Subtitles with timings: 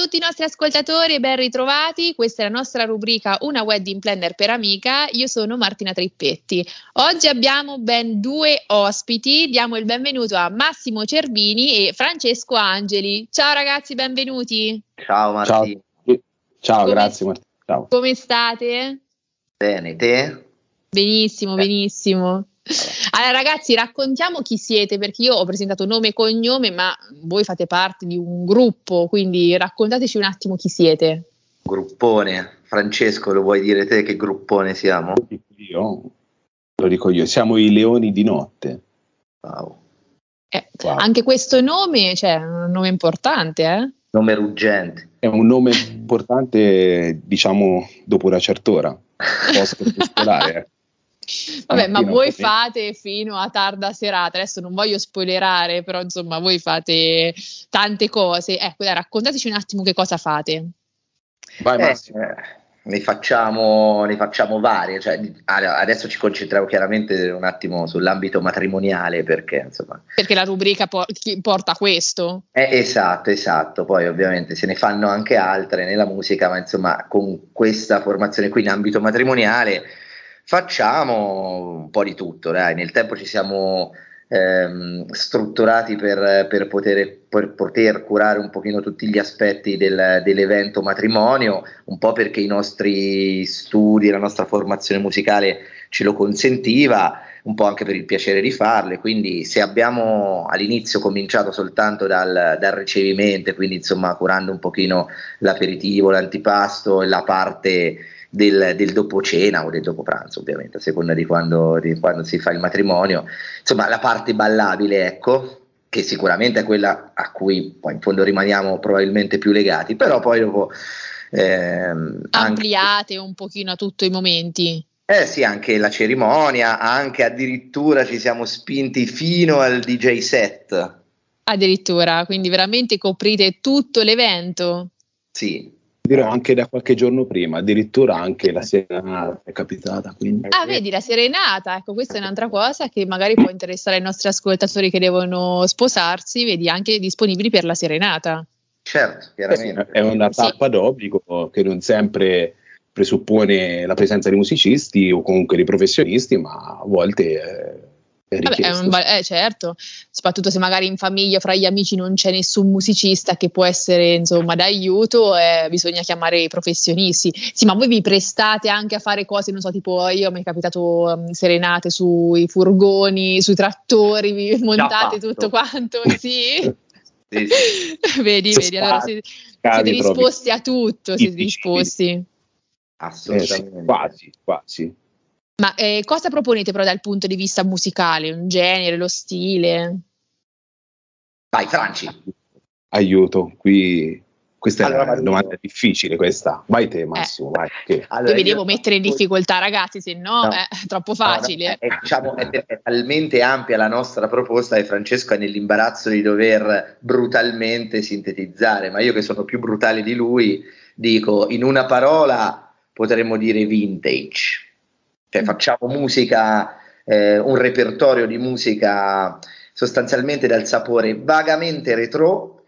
[0.00, 2.14] Ciao a tutti i nostri ascoltatori e ben ritrovati.
[2.14, 5.06] Questa è la nostra rubrica Una wedding planner per amica.
[5.10, 6.66] Io sono Martina Trippetti.
[6.94, 9.48] Oggi abbiamo ben due ospiti.
[9.50, 13.28] Diamo il benvenuto a Massimo Cervini e Francesco Angeli.
[13.30, 14.80] Ciao ragazzi, benvenuti.
[14.94, 15.80] Ciao Martina.
[16.06, 16.18] Ciao,
[16.60, 17.46] Ciao grazie Martina.
[17.66, 17.86] Ciao.
[17.90, 19.00] Come state?
[19.58, 20.44] Bene, te?
[20.88, 22.46] Benissimo, benissimo.
[23.12, 27.66] Allora ragazzi raccontiamo chi siete perché io ho presentato nome e cognome ma voi fate
[27.66, 31.24] parte di un gruppo quindi raccontateci un attimo chi siete.
[31.62, 35.14] Gruppone, Francesco lo vuoi dire te che gruppone siamo?
[35.56, 36.02] Io,
[36.76, 38.80] lo dico io, siamo i leoni di notte.
[39.40, 39.76] Wow.
[40.48, 40.96] Eh, wow.
[40.96, 43.92] Anche questo nome, cioè, è un nome importante, eh?
[44.10, 45.10] Nome ruggente.
[45.18, 50.70] È un nome importante, diciamo, dopo una certa ora, post-scolare.
[51.30, 51.64] Eh.
[51.66, 56.58] Vabbè, ma voi fate fino a tarda serata, adesso non voglio spoilerare, però insomma voi
[56.58, 57.34] fate
[57.68, 58.58] tante cose.
[58.58, 60.68] Ecco, dai, raccontateci un attimo che cosa fate.
[61.62, 62.20] Vai eh, Massimo.
[62.22, 62.34] Eh,
[62.82, 69.64] ne, facciamo, ne facciamo varie, cioè, adesso ci concentriamo chiaramente un attimo sull'ambito matrimoniale perché
[69.66, 70.02] insomma...
[70.14, 71.06] Perché la rubrica por-
[71.42, 72.44] porta questo.
[72.52, 77.52] Eh, esatto, esatto, poi ovviamente se ne fanno anche altre nella musica, ma insomma con
[77.52, 79.82] questa formazione qui in ambito matrimoniale
[80.50, 82.74] facciamo un po' di tutto, dai.
[82.74, 83.92] nel tempo ci siamo
[84.26, 90.82] ehm, strutturati per, per, poter, per, poter, curare un pochino tutti gli aspetti del, dell'evento
[90.82, 97.54] matrimonio, un po' perché i nostri studi, la nostra formazione musicale ce lo consentiva, un
[97.54, 102.72] po' anche per il piacere di farle, quindi se abbiamo all'inizio cominciato soltanto dal, dal
[102.72, 105.06] ricevimento, quindi insomma curando un pochino
[105.38, 107.98] l'aperitivo, l'antipasto e la parte
[108.30, 112.22] del, del dopo cena o del dopo pranzo, ovviamente, a seconda di quando, di quando
[112.22, 113.24] si fa il matrimonio.
[113.60, 118.78] Insomma, la parte ballabile, ecco, che sicuramente è quella a cui poi in fondo rimaniamo
[118.78, 120.70] probabilmente più legati, però poi dopo...
[121.32, 124.84] Ehm, Ampliate anche, un pochino a tutti i momenti.
[125.04, 130.98] Eh sì, anche la cerimonia, anche addirittura ci siamo spinti fino al DJ set.
[131.42, 134.90] Addirittura, quindi veramente coprite tutto l'evento.
[135.32, 135.79] Sì,
[136.10, 140.12] dirò anche da qualche giorno prima, addirittura anche la serenata è capitata.
[140.18, 140.48] Quindi.
[140.50, 144.28] Ah, vedi, la serenata, ecco, questa è un'altra cosa che magari può interessare ai nostri
[144.28, 148.44] ascoltatori che devono sposarsi, vedi, anche disponibili per la serenata.
[148.82, 149.86] Certo, chiaramente.
[149.92, 150.70] È una tappa sì.
[150.72, 152.56] d'obbligo che non sempre
[152.92, 157.24] presuppone la presenza di musicisti o comunque di professionisti, ma a volte...
[157.24, 157.88] Eh,
[158.30, 159.74] Vabbè, è un, eh, certo,
[160.08, 164.14] soprattutto se magari in famiglia, fra gli amici non c'è nessun musicista che può essere
[164.14, 167.32] insomma d'aiuto, eh, bisogna chiamare i professionisti.
[167.52, 170.44] Sì, ma voi vi prestate anche a fare cose, non so, tipo io mi è
[170.44, 176.72] capitato um, serenate sui furgoni, sui trattori, vi montate tutto quanto, sì?
[177.28, 177.98] sì, sì.
[178.22, 179.22] vedi, vedi, allora siete,
[179.60, 182.24] siete disposti a tutto, siete disposti.
[182.98, 183.78] Assolutamente.
[183.80, 184.94] Eh, quasi, quasi.
[185.60, 188.32] Ma eh, cosa proponete però dal punto di vista musicale?
[188.32, 189.98] Un genere, lo stile?
[191.50, 192.08] Vai, Franci.
[192.88, 194.22] Aiuto, qui
[194.56, 196.64] questa allora, è una domanda difficile questa.
[196.66, 197.58] Vai te Massimo, eh.
[197.58, 197.68] vai.
[197.84, 198.04] Che...
[198.08, 200.50] Allora, vi devo mettere in difficoltà ragazzi, se no, no.
[200.50, 201.78] è troppo facile.
[201.80, 206.08] No, no, è, diciamo, è, è, talmente ampia la nostra proposta che Francesco è nell'imbarazzo
[206.08, 210.62] di dover brutalmente sintetizzare, ma io che sono più brutale di lui
[210.94, 214.69] dico in una parola potremmo dire vintage
[215.30, 219.38] cioè facciamo musica, eh, un repertorio di musica
[219.72, 222.64] sostanzialmente dal sapore vagamente retro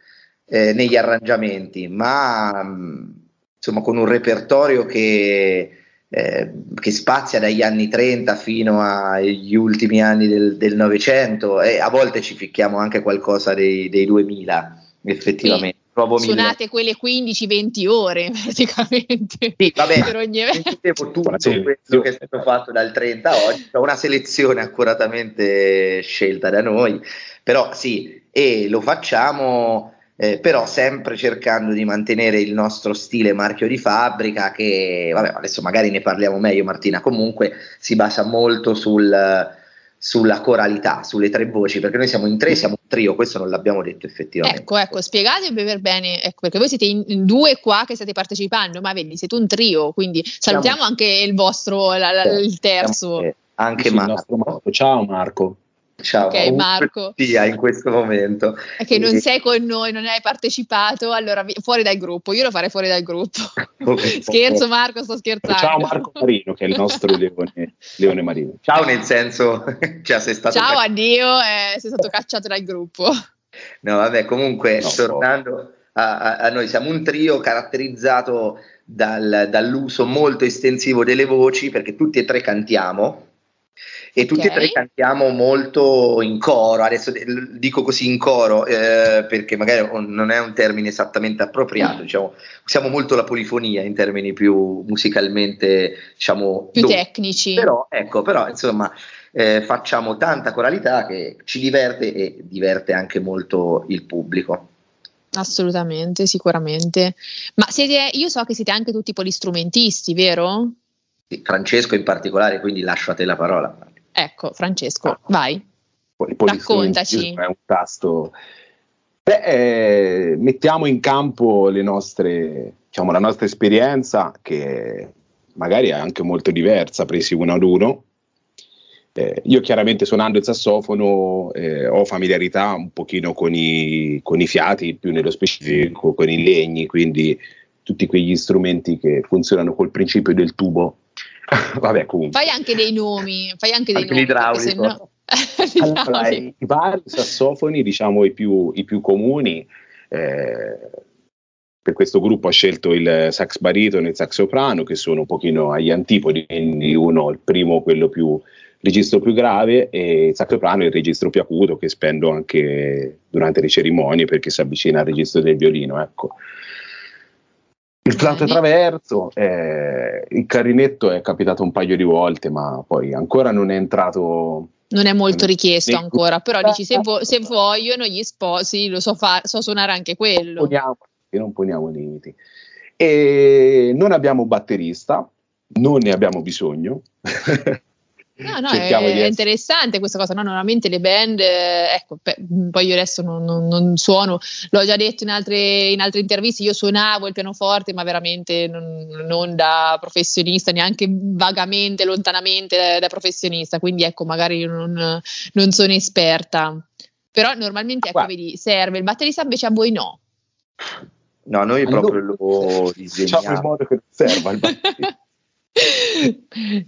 [0.46, 3.14] eh, negli arrangiamenti, ma mh,
[3.56, 5.70] insomma con un repertorio che,
[6.08, 12.20] eh, che, spazia dagli anni 30 fino agli ultimi anni del Novecento e a volte
[12.20, 15.80] ci ficchiamo anche qualcosa dei, dei 2000 effettivamente.
[15.94, 16.24] Sì.
[16.24, 19.54] Suonate quelle 15-20 ore praticamente.
[19.56, 20.78] Sì, vabbè, per ogni evento.
[20.94, 26.62] tutto questo che è stato fatto dal 30 a oggi, una selezione accuratamente scelta da
[26.62, 27.00] noi,
[27.42, 33.66] però sì, e lo facciamo eh, però sempre cercando di mantenere il nostro stile marchio
[33.66, 39.10] di fabbrica che, vabbè, adesso magari ne parliamo meglio Martina, comunque si basa molto sul
[40.04, 43.48] sulla coralità, sulle tre voci, perché noi siamo in tre, siamo un trio, questo non
[43.48, 44.62] l'abbiamo detto effettivamente.
[44.62, 48.80] Ecco, ecco, spiegatevi per bene, ecco, perché voi siete in, due qua che state partecipando,
[48.80, 53.32] ma vedi, siete un trio, quindi salutiamo siamo, anche il vostro, la, la, il terzo.
[53.54, 54.36] Anche Marco.
[54.36, 54.70] Marco.
[54.72, 55.56] Ciao Marco.
[56.02, 57.14] Ciao, ok Marco.
[57.16, 58.56] Sia in questo momento.
[58.76, 62.32] È che non sei con noi, non hai partecipato, allora fuori dal gruppo.
[62.32, 63.40] Io lo farei fuori dal gruppo.
[64.20, 65.58] Scherzo Marco, sto scherzando.
[65.58, 68.54] Ciao Marco Marino, che è il nostro leone, leone marino.
[68.60, 69.64] Ciao nel senso,
[70.02, 70.58] cioè sei stato...
[70.58, 73.10] Ciao, addio, eh, sei stato cacciato dal gruppo.
[73.80, 76.68] No, vabbè, comunque, no, tornando, a, a, a noi.
[76.68, 83.30] Siamo un trio caratterizzato dal, dall'uso molto estensivo delle voci, perché tutti e tre cantiamo
[84.14, 84.50] e tutti okay.
[84.50, 87.12] e tre cantiamo molto in coro, adesso
[87.52, 92.02] dico così in coro eh, perché magari non è un termine esattamente appropriato, mm.
[92.02, 96.94] diciamo, usiamo molto la polifonia in termini più musicalmente, diciamo, più dove.
[96.94, 97.54] tecnici.
[97.54, 98.92] Però, ecco, però insomma
[99.32, 104.68] eh, facciamo tanta coralità che ci diverte e diverte anche molto il pubblico.
[105.34, 107.14] Assolutamente, sicuramente.
[107.54, 110.70] Ma siete, io so che siete anche tutti polistrumentisti, vero?
[111.42, 113.74] Francesco in particolare, quindi lascio a te la parola.
[114.12, 115.20] Ecco, Francesco, ah.
[115.26, 115.70] vai.
[116.16, 117.34] Raccontaci.
[117.34, 118.32] È un tasto.
[119.22, 125.08] Beh, eh, mettiamo in campo le nostre, diciamo, la nostra esperienza, che
[125.54, 128.04] magari è anche molto diversa, presi uno ad uno.
[129.14, 134.46] Eh, io chiaramente suonando il sassofono eh, ho familiarità un pochino con i, con i
[134.46, 137.38] fiati, più nello specifico con i legni, quindi
[137.82, 140.96] tutti quegli strumenti che funzionano col principio del tubo
[141.80, 142.40] Vabbè, comunque.
[142.40, 144.26] Fai anche dei nomi, fai anche dei anche nomi.
[144.26, 144.82] L'idraulico.
[144.82, 145.10] No...
[145.80, 149.66] allora, I vari sassofoni, diciamo i più, i più comuni,
[150.08, 150.78] eh,
[151.82, 155.26] per questo gruppo ha scelto il sax baritono e il sax soprano, che sono un
[155.26, 158.40] pochino agli antipodi, quindi uno, il primo, quello più
[158.84, 163.20] registro più grave e il sax soprano è il registro più acuto che spendo anche
[163.30, 166.00] durante le cerimonie perché si avvicina al registro del violino.
[166.00, 166.36] Ecco.
[168.04, 173.52] Il flauto traverso, eh, il carinetto è capitato un paio di volte, ma poi ancora
[173.52, 174.68] non è entrato.
[174.88, 179.14] Non è molto richiesto ancora, però dici se, vo- se vogliono gli sposi, lo so,
[179.14, 180.60] fa- so suonare anche quello.
[180.60, 180.98] Non poniamo,
[181.30, 182.34] non poniamo limiti.
[182.96, 185.28] E non abbiamo batterista,
[185.74, 187.02] non ne abbiamo bisogno.
[188.42, 190.34] No, no, è, è, interessante questa cosa.
[190.34, 192.36] No, normalmente le band, eh, ecco, pe-
[192.70, 194.38] poi io adesso non, non, non, suono,
[194.70, 199.06] l'ho già detto in altre, in altre, interviste, io suonavo il pianoforte, ma veramente non,
[199.26, 205.20] non da professionista, neanche vagamente, lontanamente da, da professionista, quindi ecco, magari non,
[205.70, 206.76] sono esperta.
[207.30, 210.18] Però normalmente, ecco, vedi, serve, il batterista invece a voi no.
[211.44, 213.40] No, noi allora, proprio lo disegniamo.
[213.40, 215.21] Diciamo in modo che non serva il batterista.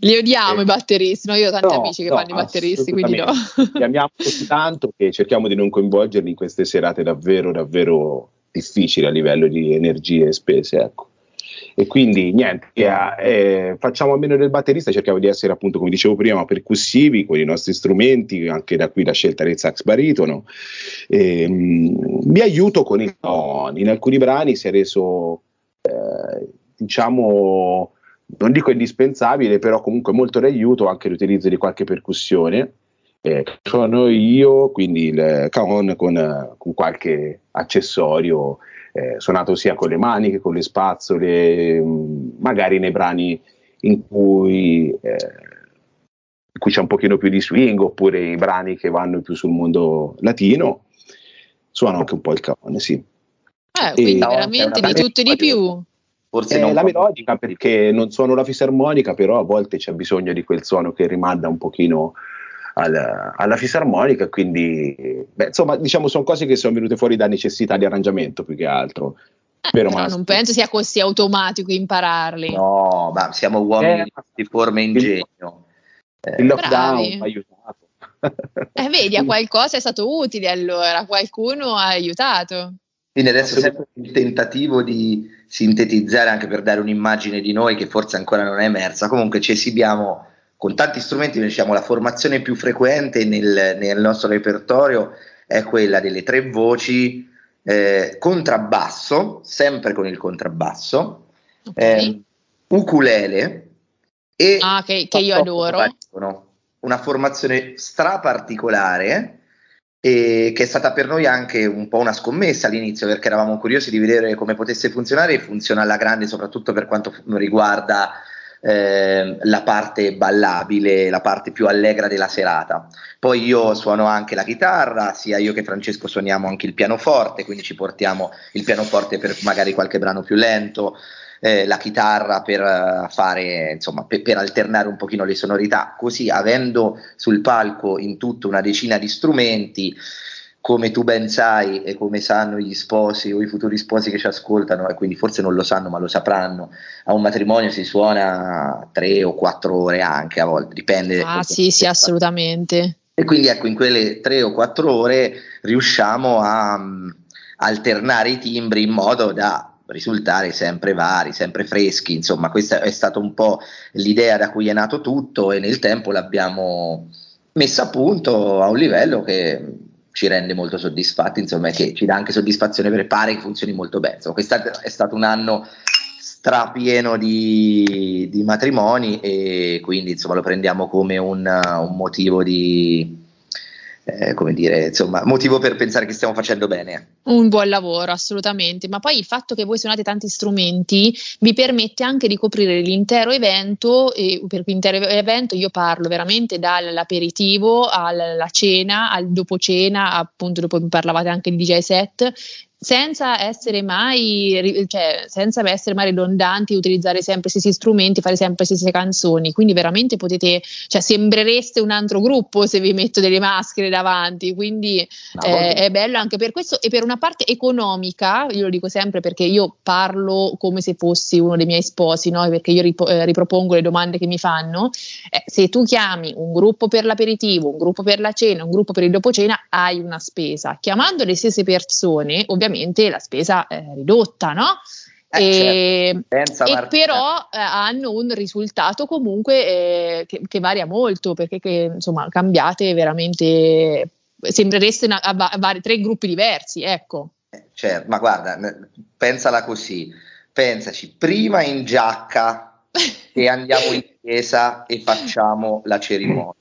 [0.00, 1.34] Li odiamo eh, i batteristi, no?
[1.34, 3.32] io ho tanti no, amici che no, fanno i batteristi, quindi no.
[3.74, 9.06] Li amiamo così tanto che cerchiamo di non coinvolgerli in queste serate davvero, davvero difficili
[9.06, 11.08] a livello di energie e spese, ecco.
[11.76, 12.86] E quindi niente, eh,
[13.18, 17.38] eh, facciamo a meno del batterista, cerchiamo di essere appunto, come dicevo prima, percussivi con
[17.38, 20.44] i nostri strumenti, anche da qui la scelta del sax baritono.
[21.08, 25.42] Eh, mi aiuto con il ton, in alcuni brani si è reso,
[25.82, 26.46] eh,
[26.76, 27.92] diciamo,
[28.38, 32.72] non dico indispensabile, però comunque molto d'aiuto anche l'utilizzo di qualche percussione.
[33.20, 38.58] Eh, sono io, quindi il cajon con, con qualche accessorio
[38.92, 43.40] eh, suonato sia con le mani che con le spazzole, mm, magari nei brani
[43.80, 45.16] in cui, eh,
[46.52, 49.50] in cui, c'è un pochino più di swing, oppure i brani che vanno più sul
[49.50, 50.84] mondo latino,
[51.70, 52.92] suono anche un po' il cajon, sì.
[52.92, 55.82] Eh, quindi e, veramente di tutto e di più.
[56.34, 60.42] Forse eh, la melodica perché non suono la fisarmonica, però a volte c'è bisogno di
[60.42, 62.14] quel suono che rimanda un pochino
[62.74, 64.96] al, alla fisarmonica, quindi
[65.32, 68.66] beh, insomma diciamo sono cose che sono venute fuori da necessità di arrangiamento più che
[68.66, 69.14] altro.
[69.60, 72.52] Eh, però non penso sia così automatico impararli.
[72.52, 75.66] No, ma siamo uomini eh, di forma e ingegno.
[76.20, 77.76] Eh, il lockdown ha aiutato.
[78.72, 82.74] Eh, vedi, a qualcosa è stato utile allora, qualcuno ha aiutato.
[83.14, 88.16] Quindi adesso sempre il tentativo di sintetizzare anche per dare un'immagine di noi che forse
[88.16, 89.06] ancora non è emersa.
[89.06, 95.12] Comunque ci esibiamo con tanti strumenti, diciamo la formazione più frequente nel, nel nostro repertorio
[95.46, 97.30] è quella delle tre voci,
[97.62, 101.26] eh, contrabbasso, sempre con il contrabbasso,
[101.66, 102.08] okay.
[102.08, 102.20] eh,
[102.66, 103.68] ukulele
[104.34, 105.84] e ah, che, che io adoro.
[106.80, 109.42] Una formazione stra particolare
[110.06, 113.88] e che è stata per noi anche un po' una scommessa all'inizio perché eravamo curiosi
[113.88, 118.10] di vedere come potesse funzionare e funziona alla grande soprattutto per quanto riguarda
[118.60, 122.86] eh, la parte ballabile, la parte più allegra della serata.
[123.18, 127.62] Poi io suono anche la chitarra, sia io che Francesco suoniamo anche il pianoforte, quindi
[127.62, 130.98] ci portiamo il pianoforte per magari qualche brano più lento,
[131.44, 136.30] eh, la chitarra per uh, fare, insomma, per, per, alternare un pochino le sonorità, così
[136.30, 139.94] avendo sul palco in tutto una decina di strumenti,
[140.62, 144.26] come tu ben sai e come sanno gli sposi o i futuri sposi che ci
[144.26, 146.70] ascoltano, e quindi forse non lo sanno ma lo sapranno,
[147.04, 151.20] a un matrimonio si suona tre o quattro ore anche a volte, dipende.
[151.20, 153.00] Ah sì, sì, assolutamente.
[153.12, 156.80] E quindi ecco, in quelle tre o quattro ore riusciamo a
[157.56, 163.18] alternare i timbri in modo da risultare sempre vari, sempre freschi, insomma questa è stata
[163.18, 163.60] un po'
[163.92, 167.08] l'idea da cui è nato tutto e nel tempo l'abbiamo
[167.52, 169.62] messa a punto a un livello che
[170.14, 173.98] ci rende molto soddisfatti, insomma, che ci dà anche soddisfazione perché pare che funzioni molto
[173.98, 174.16] bene.
[174.16, 175.66] Insomma, quest'anno è stato un anno
[176.20, 183.23] strapieno di, di matrimoni e quindi insomma lo prendiamo come un, un motivo di,
[184.18, 187.16] eh, come dire, insomma, motivo per pensare che stiamo facendo bene.
[187.24, 188.88] Un buon lavoro, assolutamente.
[188.88, 193.30] Ma poi il fatto che voi suonate tanti strumenti vi permette anche di coprire l'intero
[193.30, 200.60] evento, e per l'intero evento io parlo veramente dall'aperitivo alla cena, al dopo cena, appunto
[200.60, 202.32] dopo parlavate anche di DJ set,
[202.84, 208.66] senza essere mai, cioè, senza essere mai ridondanti, utilizzare sempre gli stessi strumenti, fare sempre
[208.68, 209.52] le stesse canzoni.
[209.52, 214.54] Quindi veramente potete, cioè, sembrereste un altro gruppo se vi metto delle maschere davanti.
[214.54, 218.68] Quindi no, eh, è bello anche per questo e per una parte economica, io lo
[218.68, 222.46] dico sempre perché io parlo come se fossi uno dei miei sposi, no?
[222.50, 224.90] perché io rip- eh, ripropongo le domande che mi fanno.
[225.30, 228.92] Eh, se tu chiami un gruppo per l'aperitivo, un gruppo per la cena, un gruppo
[228.92, 230.76] per il dopo cena, hai una spesa.
[230.78, 234.80] Chiamando le stesse persone, ovviamente ovviamente la spesa è ridotta, no?
[235.36, 236.64] Eh, e, certo.
[236.64, 242.28] e però eh, hanno un risultato comunque eh, che, che, varia molto perché che, insomma
[242.28, 244.08] cambiate veramente
[244.40, 247.30] sembrereste una, a, a, a, tre gruppi diversi ecco.
[247.50, 248.56] Eh, certo ma guarda
[249.16, 250.12] pensala così
[250.52, 252.80] pensaci prima in giacca
[253.32, 256.54] e andiamo in chiesa e facciamo la cerimonia.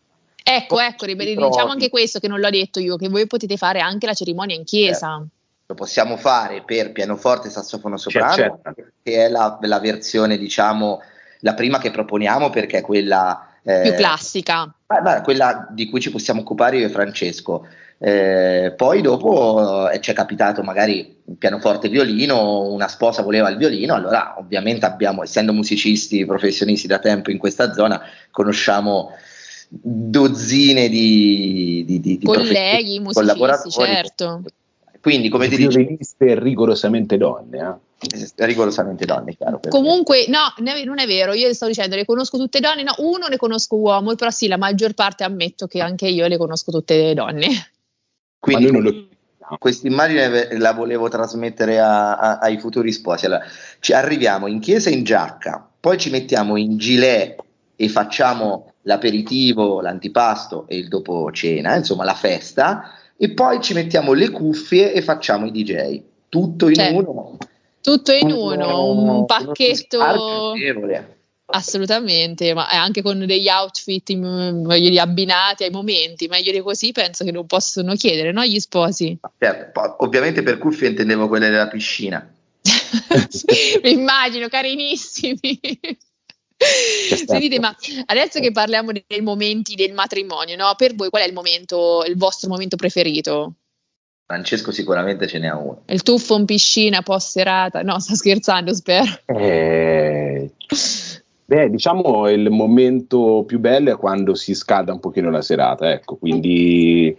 [0.45, 4.07] Ecco ecco diciamo anche questo che non l'ho detto io che voi potete fare anche
[4.07, 5.09] la cerimonia in chiesa.
[5.09, 5.27] certo
[5.65, 8.73] lo possiamo fare per pianoforte e sassofono soprano, certo.
[9.01, 11.01] che è la, la, versione, diciamo,
[11.39, 14.73] la prima che proponiamo perché è quella eh, più classica.
[14.85, 17.65] Beh, quella di cui ci possiamo occupare io e Francesco.
[17.97, 23.55] Eh, poi dopo eh, ci è capitato magari pianoforte e violino, una sposa voleva il
[23.55, 29.11] violino, allora ovviamente abbiamo, essendo musicisti professionisti da tempo in questa zona, conosciamo
[29.69, 34.43] dozzine di, di, di, di colleghi, musicisti, certo.
[35.03, 37.81] Quindi, come ti dicevo, violiniste rigorosamente donne.
[38.07, 38.45] Eh?
[38.45, 39.59] Rigorosamente donne, chiaro.
[39.67, 40.53] Comunque, no,
[40.85, 41.33] non è vero.
[41.33, 42.83] Io sto dicendo, le conosco tutte donne.
[42.83, 46.37] No, uno ne conosco uomo, però sì, la maggior parte ammetto che anche io le
[46.37, 47.47] conosco tutte donne.
[48.39, 49.07] Quindi, lo...
[49.59, 53.25] questa immagine la volevo trasmettere a, a, ai futuri sposi.
[53.25, 53.43] Allora,
[53.81, 57.43] ci arriviamo in chiesa in giacca, poi ci mettiamo in gilet
[57.75, 64.13] e facciamo l'aperitivo, l'antipasto e il dopo cena, insomma la festa e poi ci mettiamo
[64.13, 66.01] le cuffie e facciamo i DJ.
[66.29, 67.37] Tutto in cioè, uno.
[67.81, 69.99] Tutto in uno, un pacchetto.
[71.45, 74.65] Assolutamente, ma anche con degli outfit in,
[74.99, 78.43] abbinati ai momenti, meglio di così penso che non possono chiedere, no?
[78.43, 79.17] Gli sposi.
[79.37, 82.27] Certo, ovviamente per cuffie intendevo quelle della piscina.
[83.83, 85.59] immagino, carinissimi.
[87.15, 90.73] Sentite, ma adesso che parliamo dei momenti del matrimonio, no?
[90.77, 93.53] per voi qual è il momento, il vostro momento preferito?
[94.25, 95.83] Francesco sicuramente ce n'è uno.
[95.87, 97.81] Il tuffo in piscina post serata?
[97.81, 99.05] No, sto scherzando, spero.
[99.25, 100.51] Eh,
[101.45, 106.15] beh, diciamo il momento più bello è quando si scalda un pochino la serata, ecco,
[106.15, 107.15] quindi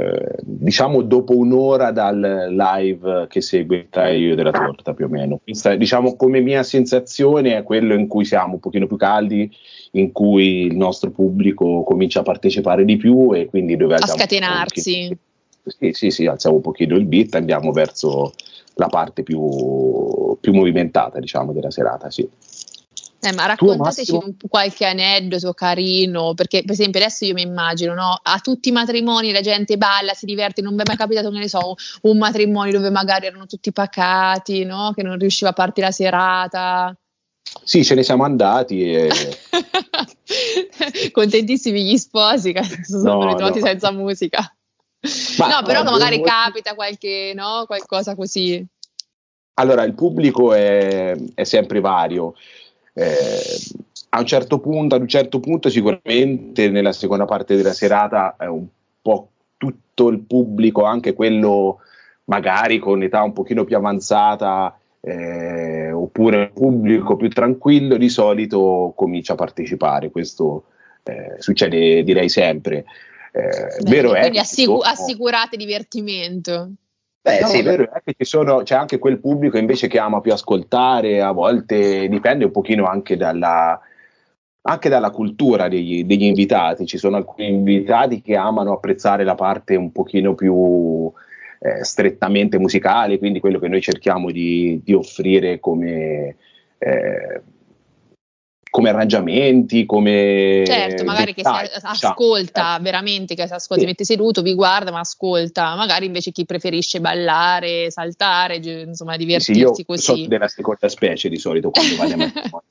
[0.00, 5.40] eh, diciamo dopo un'ora dal live che segue il taglio della torta più o meno.
[5.42, 9.50] Questa, diciamo come mia sensazione è quello in cui siamo un pochino più caldi,
[9.92, 15.16] in cui il nostro pubblico comincia a partecipare di più e quindi dove a scatenarsi.
[15.62, 18.32] Sì, sì, sì, alziamo un pochino il beat, andiamo verso
[18.74, 22.26] la parte più, più movimentata, diciamo, della serata, sì.
[23.22, 28.18] Eh, ma raccontateci un, qualche aneddoto carino, perché per esempio adesso io mi immagino, no?
[28.22, 31.38] a tutti i matrimoni la gente balla, si diverte, non mi è mai capitato, che
[31.38, 34.92] ne so, un matrimonio dove magari erano tutti pacati, no?
[34.94, 36.96] che non riusciva a partire la serata.
[37.62, 39.10] Sì, ce ne siamo andati e...
[41.12, 43.66] Contentissimi gli sposi che sono no, ritrovati no.
[43.66, 44.54] senza musica.
[45.38, 46.28] Ma, no, però no, magari devo...
[46.28, 47.64] capita qualche, no?
[47.66, 48.64] qualcosa così.
[49.54, 52.34] Allora, il pubblico è, è sempre vario
[52.94, 53.40] eh,
[54.10, 58.46] a un certo punto, ad un certo punto sicuramente nella seconda parte della serata è
[58.46, 58.66] un
[59.00, 61.78] po' tutto il pubblico, anche quello
[62.24, 68.92] magari con età un pochino più avanzata eh, oppure un pubblico più tranquillo di solito
[68.96, 70.64] comincia a partecipare, questo
[71.04, 72.84] eh, succede direi sempre.
[73.32, 76.70] Eh, Beh, vero quindi è assicu- assicurate divertimento.
[77.22, 80.32] Beh, no, sì, vero è che sono, c'è anche quel pubblico invece che ama più
[80.32, 83.78] ascoltare, a volte dipende un pochino anche dalla,
[84.62, 86.86] anche dalla cultura degli, degli, invitati.
[86.86, 91.12] Ci sono alcuni invitati che amano apprezzare la parte un pochino più
[91.60, 96.36] eh, strettamente musicale, quindi quello che noi cerchiamo di, di offrire come,
[96.78, 97.42] eh,
[98.70, 100.62] come arrangiamenti, come...
[100.64, 102.80] Certo, magari dettagli, che si ascolta eh.
[102.80, 103.88] veramente, che si ascolta, sì.
[103.88, 109.58] mette seduto, vi guarda, ma ascolta, magari invece chi preferisce ballare, saltare, insomma divertirsi sì,
[109.58, 110.02] io così.
[110.02, 112.62] Sono della seconda specie di solito quando vado a matrimonio.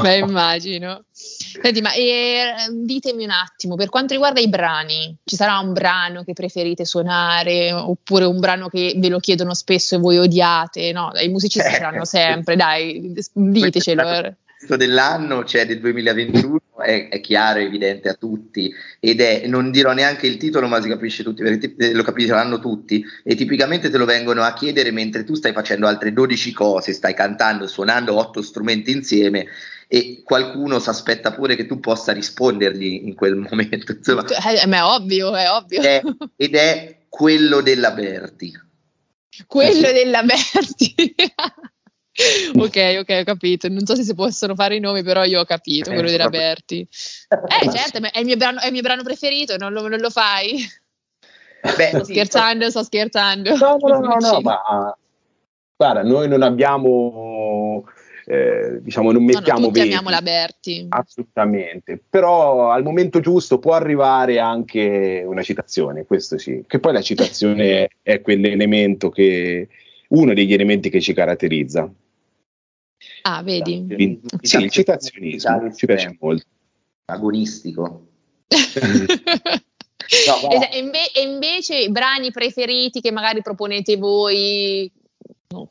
[0.00, 1.04] Beh, immagino.
[1.12, 6.24] Senti, ma eh, ditemi un attimo, per quanto riguarda i brani, ci sarà un brano
[6.24, 10.92] che preferite suonare oppure un brano che ve lo chiedono spesso e voi odiate?
[10.92, 14.34] No, i musicisti eh, saranno sempre, dai, ditecelo
[14.76, 19.92] dell'anno, cioè del 2021, è, è, chiaro, è evidente a tutti ed è, non dirò
[19.92, 24.04] neanche il titolo, ma si capisce tutti, perché lo capiranno tutti e tipicamente te lo
[24.04, 28.90] vengono a chiedere mentre tu stai facendo altre 12 cose, stai cantando, suonando otto strumenti
[28.90, 29.46] insieme
[29.88, 33.92] e qualcuno si aspetta pure che tu possa rispondergli in quel momento.
[33.92, 35.82] Insomma, eh, ma è ovvio, è ovvio.
[35.82, 36.00] È,
[36.36, 38.68] ed è quello della Berti.
[39.46, 41.14] Quello eh della Berti.
[42.56, 43.68] ok, ok, ho capito.
[43.68, 46.80] Non so se si possono fare i nomi, però io ho capito quello di Raberti.
[46.80, 50.10] Eh, certo, è il mio brano, è il mio brano preferito, non lo, non lo
[50.10, 50.58] fai?
[51.62, 53.56] Beh, sto sì, scherzando, sto scherzando.
[53.56, 54.96] No, no, no, no, ma
[55.76, 57.84] guarda, noi non abbiamo,
[58.26, 60.86] eh, diciamo, non mettiamo no, no, amiamo la Berti.
[60.88, 67.02] Assolutamente, però al momento giusto può arrivare anche una citazione, questo sì, che poi la
[67.02, 69.68] citazione è quell'elemento che,
[70.10, 71.90] uno degli elementi che ci caratterizza.
[73.22, 73.84] Ah, vedi?
[73.86, 76.44] Quindi, sì, il citazionismo ci piace molto.
[77.06, 78.06] Agonistico.
[80.26, 84.90] no, e, inve- e, invece i brani preferiti che magari proponete voi
[85.48, 85.68] no,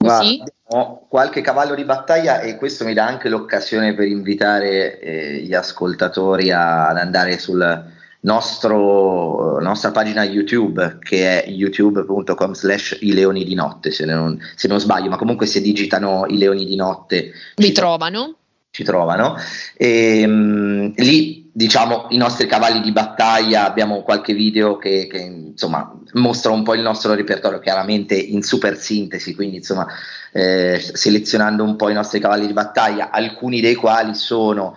[0.71, 5.54] ho qualche cavallo di battaglia e questo mi dà anche l'occasione per invitare eh, gli
[5.54, 13.45] ascoltatori a, ad andare sul nostro, nostra pagina YouTube che è youtube.com slash i leoni
[13.45, 17.32] di notte se non, se non, sbaglio ma comunque se digitano i leoni di notte
[17.55, 18.36] vi trovano.
[18.71, 19.38] ci trovano.
[19.77, 25.93] E um, lì diciamo i nostri cavalli di battaglia abbiamo qualche video che, che insomma
[26.13, 29.88] mostra un po' il nostro repertorio chiaramente in super sintesi quindi insomma
[30.32, 34.75] eh, selezionando un po' i nostri cavalli di battaglia alcuni dei quali sono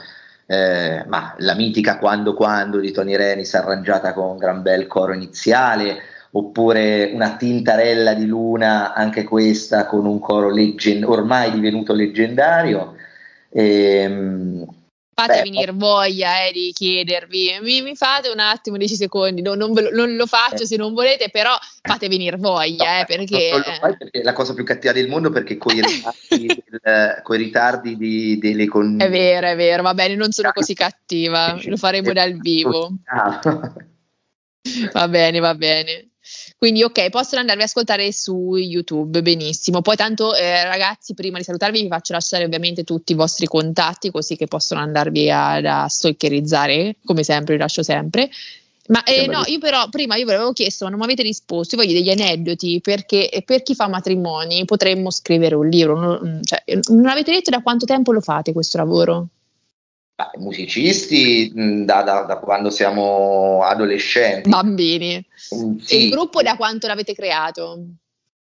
[0.53, 5.15] eh, ma la mitica Quando Quando di Tony Renis arrangiata con un gran bel coro
[5.15, 5.97] iniziale,
[6.33, 12.97] oppure una tintarella di luna, anche questa con un coro leggen- ormai divenuto leggendario.
[13.49, 14.67] Ehm,
[15.25, 19.55] Fate Beh, venire voglia eh, di chiedervi, mi, mi, fate un attimo 10 secondi, no,
[19.55, 20.67] non, lo, non, lo faccio eh.
[20.67, 23.51] se non volete, però fate venire voglia, no, eh, perché...
[23.51, 23.79] Eh.
[23.81, 24.21] perché...
[24.21, 28.67] è la cosa più cattiva del mondo perché con i ritardi, del, ritardi di, delle
[28.67, 29.01] con...
[29.01, 32.91] È vero, è vero, va bene, non sono così cattiva, lo faremo dal vivo.
[34.93, 36.12] Va bene, va bene.
[36.63, 39.83] Quindi ok, possono andarvi a ascoltare su YouTube, benissimo.
[39.83, 44.13] Poi tanto eh, ragazzi, prima di salutarvi vi faccio lasciare ovviamente tutti i vostri contatti
[44.13, 48.31] così che possono andarvi a, a stalkerizzare, come sempre, vi lascio sempre.
[48.87, 51.75] Ma eh, no, io però prima io ve l'avevo chiesto, ma non mi avete risposto.
[51.75, 55.99] Io voglio degli aneddoti perché per chi fa matrimoni potremmo scrivere un libro.
[55.99, 59.27] Non, cioè, non avete detto da quanto tempo lo fate questo lavoro?
[60.15, 61.51] Beh, musicisti
[61.85, 64.51] da, da, da, quando siamo adolescenti.
[64.51, 65.25] Bambini.
[65.55, 65.95] Mm, sì.
[65.95, 67.79] E il gruppo da quanto l'avete creato?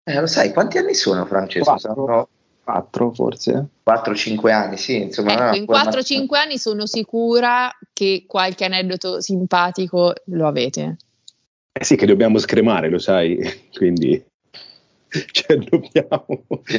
[0.04, 1.76] Eh, lo sai, quanti anni sono Francesco?
[1.76, 2.30] Quattro,
[2.63, 3.67] quattro forse.
[3.86, 5.02] 4-5 anni, sì.
[5.02, 6.41] Insomma, ecco, in 4-5 ma...
[6.41, 10.98] anni sono sicura che qualche aneddoto simpatico lo avete.
[11.72, 13.38] Eh sì, che dobbiamo scremare, lo sai,
[13.74, 14.24] quindi
[15.32, 16.26] cioè, dobbiamo...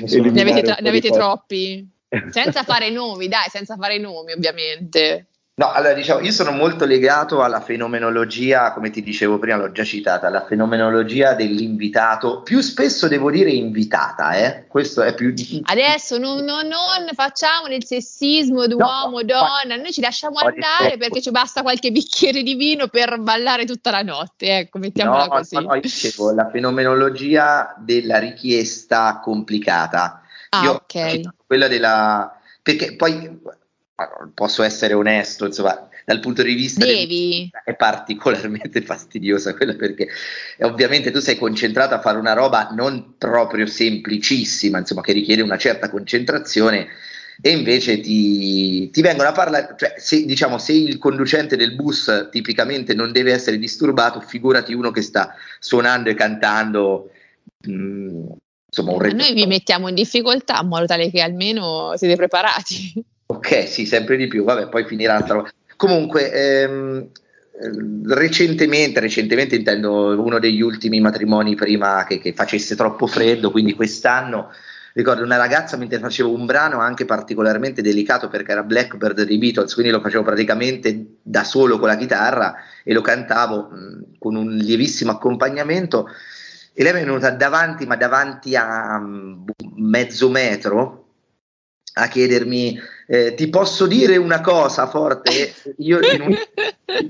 [0.01, 1.89] Ne avete, tra- ne avete troppi?
[2.31, 5.27] Senza fare nomi, dai, senza fare nomi ovviamente.
[5.61, 9.85] No, allora diciamo, io sono molto legato alla fenomenologia, come ti dicevo prima, l'ho già
[9.85, 14.65] citata, alla fenomenologia dell'invitato, più spesso devo dire invitata, eh?
[14.69, 20.01] questo è più Adesso non, non, non facciamo del sessismo d'uomo, no, donna, noi ci
[20.01, 24.79] lasciamo andare perché ci basta qualche bicchiere di vino per ballare tutta la notte, ecco,
[24.79, 25.57] mettiamola no, così.
[25.57, 30.20] No, io dicevo, la fenomenologia della richiesta complicata.
[30.51, 31.21] Ah, io ok.
[31.47, 32.41] Quella della...
[32.63, 33.39] perché poi
[34.35, 37.51] posso essere onesto, insomma, dal punto di vista Devi.
[37.65, 40.09] è particolarmente fastidiosa quella perché
[40.61, 45.59] ovviamente tu sei concentrato a fare una roba non proprio semplicissima, insomma, che richiede una
[45.59, 46.89] certa concentrazione
[47.43, 52.29] e invece ti, ti vengono a parlare, cioè se, diciamo, se il conducente del bus
[52.31, 57.11] tipicamente non deve essere disturbato, figurati uno che sta suonando e cantando.
[57.67, 58.27] Mh, mm,
[58.71, 63.05] insomma, un Noi vi mettiamo in difficoltà in modo tale che almeno siete preparati.
[63.31, 67.09] Ok, sì, sempre di più, vabbè, poi finirà altra Comunque, ehm,
[68.07, 74.51] recentemente, recentemente intendo uno degli ultimi matrimoni prima che, che facesse troppo freddo, quindi quest'anno
[74.93, 79.75] ricordo una ragazza mentre facevo un brano anche particolarmente delicato perché era Blackbird dei Beatles,
[79.75, 84.57] quindi lo facevo praticamente da solo con la chitarra e lo cantavo mh, con un
[84.57, 86.09] lievissimo accompagnamento
[86.73, 89.45] e lei è venuta davanti, ma davanti a um,
[89.77, 91.07] mezzo metro
[91.95, 95.53] a chiedermi eh, ti posso dire una cosa forte?
[95.79, 96.37] Io in, un,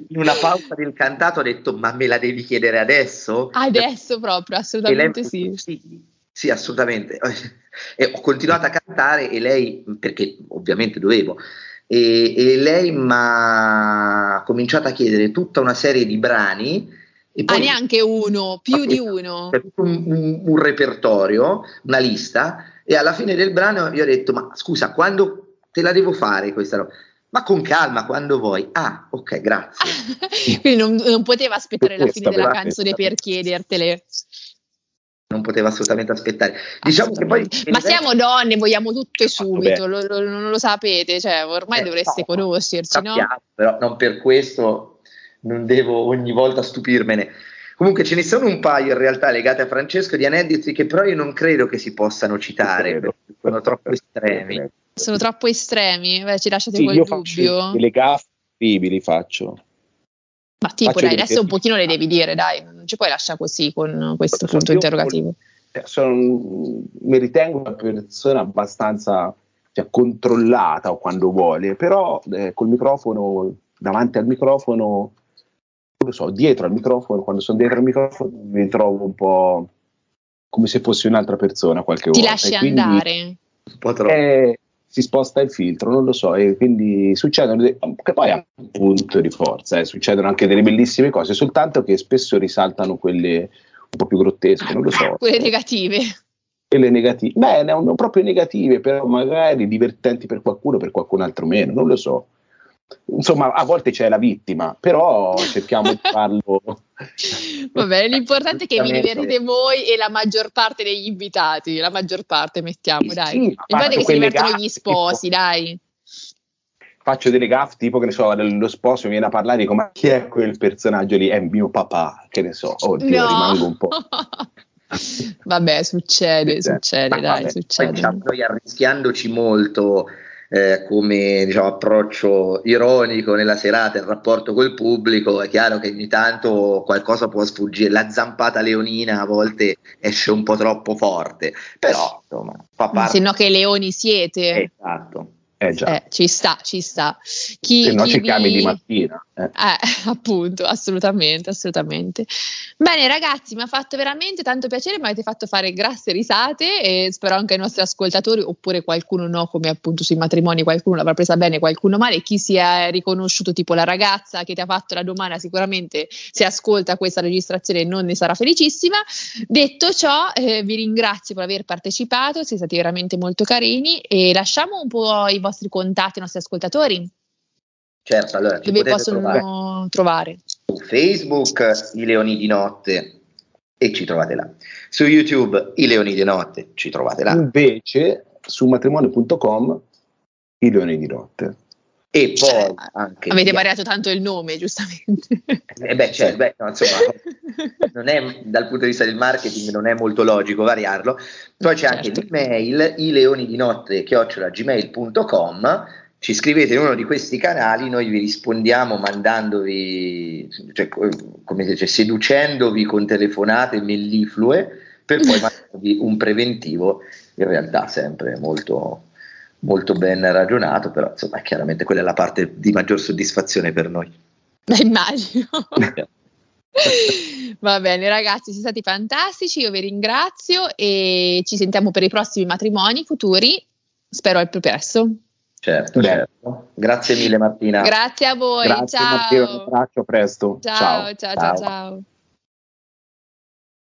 [0.09, 3.51] in, una pausa del cantato ho detto ma me la devi chiedere adesso?
[3.53, 5.53] Adesso proprio, assolutamente lei, sì.
[5.57, 6.03] sì.
[6.33, 7.19] Sì, assolutamente.
[7.95, 11.39] E ho continuato a cantare e lei, perché ovviamente dovevo,
[11.87, 16.93] e, e lei mi ha cominciato a chiedere tutta una serie di brani.
[17.45, 19.51] Poi, ah, neanche uno, più di uno.
[19.77, 24.51] Un, un, un repertorio, una lista, e alla fine del brano io ho detto, ma
[24.55, 26.91] scusa, quando te la devo fare questa roba?
[27.31, 28.69] Ma con calma, quando vuoi.
[28.73, 29.91] Ah, ok, grazie.
[30.61, 34.05] Quindi non, non poteva aspettare la fine della canzone per chiedertele
[35.31, 36.55] non poteva assolutamente aspettare.
[36.83, 41.21] Diciamo che poi, Ma siamo donne, vogliamo tutto e subito, lo, lo, non lo sapete,
[41.21, 43.43] cioè, ormai eh, dovreste no, conoscerci, sappiamo, no?
[43.55, 44.90] Però non per questo
[45.41, 47.29] non devo ogni volta stupirmene.
[47.77, 51.05] Comunque ce ne sono un paio in realtà legate a Francesco di aneddoti che però
[51.05, 54.69] io non credo che si possano citare, perché sono troppo estremi.
[54.93, 57.73] Sono troppo estremi, Beh, ci lasciate sì, quel dubbio.
[57.75, 58.27] Le gaffe
[58.59, 59.65] li faccio.
[60.63, 63.73] Ma tipo, dai, adesso un pochino le devi dire, dai, non ci puoi lasciare così
[63.73, 65.35] con questo Perché punto interrogativo.
[65.85, 66.17] Sono,
[67.01, 69.35] mi ritengo una persona abbastanza
[69.73, 75.13] cioè, controllata quando vuole, però eh, col microfono, davanti al microfono,
[76.01, 79.69] non lo so, dietro al microfono, quando sono dietro al microfono mi trovo un po'
[80.49, 82.37] come se fossi un'altra persona qualche Ti volta.
[82.37, 83.37] Ti lasci andare?
[83.65, 84.15] Un po' troppo.
[84.15, 88.45] Eh, si sposta il filtro, non lo so, e quindi succedono, de- che poi è
[88.57, 93.51] un punto di forza, eh, succedono anche delle bellissime cose, soltanto che spesso risaltano quelle
[93.83, 95.17] un po' più grottesche, non lo so.
[95.21, 95.99] Quelle negative.
[96.67, 101.75] Quelle negative, beh, non proprio negative, però magari divertenti per qualcuno, per qualcun altro meno,
[101.75, 102.27] non lo so
[103.07, 106.63] insomma, a volte c'è la vittima, però cerchiamo di farlo.
[107.73, 111.91] Va bene, l'importante è che vi divertite voi e la maggior parte degli invitati, la
[111.91, 113.31] maggior parte mettiamo, dai.
[113.31, 115.79] Sì, l'importante è che si divertono gli sposi, tipo, dai.
[117.03, 119.91] Faccio delle gaffe, tipo che ne so, lo sposo mi viene a parlare, dico, ma
[119.93, 121.29] chi è quel personaggio lì?
[121.29, 123.27] È mio papà, che ne so, oddio, no.
[123.27, 123.89] rimango un po'.
[125.45, 127.93] Vabbè, succede, succede, dai, vabbè, succede.
[127.93, 130.07] Diciamo, noi arrischiandoci molto
[130.53, 136.09] eh, come diciamo, approccio ironico nella serata, il rapporto col pubblico, è chiaro che ogni
[136.09, 142.21] tanto qualcosa può sfuggire, la zampata leonina a volte esce un po' troppo forte, però
[142.29, 143.13] insomma fa parte.
[143.13, 144.73] Se no che leoni siete.
[144.77, 145.33] Esatto.
[145.57, 147.19] Eh, eh, ci sta, ci sta.
[147.61, 148.57] Chi, Se no ci chiami vi...
[148.57, 149.25] di mattina.
[149.41, 149.45] Eh.
[149.45, 149.79] eh.
[150.11, 152.27] appunto, assolutamente, assolutamente.
[152.77, 157.13] Bene ragazzi, mi ha fatto veramente tanto piacere, mi avete fatto fare grasse risate e
[157.13, 161.37] spero anche ai nostri ascoltatori, oppure qualcuno no, come appunto sui matrimoni, qualcuno l'avrà presa
[161.37, 165.03] bene, qualcuno male, chi si è riconosciuto, tipo la ragazza che ti ha fatto la
[165.03, 168.99] domanda, sicuramente se ascolta questa registrazione non ne sarà felicissima.
[169.47, 174.81] Detto ciò, eh, vi ringrazio per aver partecipato, siete stati veramente molto carini e lasciamo
[174.83, 177.20] un po' i vostri contatti, i nostri ascoltatori?
[178.03, 179.89] Certo, allora dove possono trovare?
[179.89, 180.39] trovare?
[180.45, 183.21] Su Facebook i Leoni di Notte
[183.77, 184.49] e ci trovate là.
[184.89, 187.33] Su YouTube i Leoni di Notte ci trovate là.
[187.33, 189.81] Invece su matrimonio.com
[190.59, 191.57] i Leoni di Notte.
[192.13, 195.43] E cioè, poi anche avete variato tanto il nome, giustamente.
[195.81, 196.99] Eh beh, cioè, beh no, insomma,
[197.95, 201.17] non è, dal punto di vista del marketing non è molto logico variarlo.
[201.57, 202.09] Poi c'è certo.
[202.09, 205.87] anche l'email i leoni di notte gmail.com
[206.21, 211.87] ci scrivete in uno di questi canali, noi vi rispondiamo mandandovi, cioè, come si dice,
[211.87, 214.69] seducendovi con telefonate melliflue
[215.03, 217.01] per poi mandarvi un preventivo,
[217.37, 219.05] in realtà sempre molto,
[219.61, 224.13] molto ben ragionato, però insomma chiaramente quella è la parte di maggior soddisfazione per noi.
[224.79, 225.49] Immagino.
[227.61, 232.45] Va bene ragazzi, siete stati fantastici, io vi ringrazio e ci sentiamo per i prossimi
[232.45, 233.67] matrimoni futuri,
[234.07, 235.11] spero al più presto.
[235.61, 236.71] Certo, certo.
[236.75, 237.83] Grazie mille Martina.
[237.83, 239.17] Grazie a voi, Grazie, ciao.
[239.17, 240.59] Matteo, un abbraccio, presto.
[240.61, 241.15] ciao, ciao.
[241.15, 241.35] ciao.
[241.37, 241.57] ciao.
[241.57, 242.03] ciao.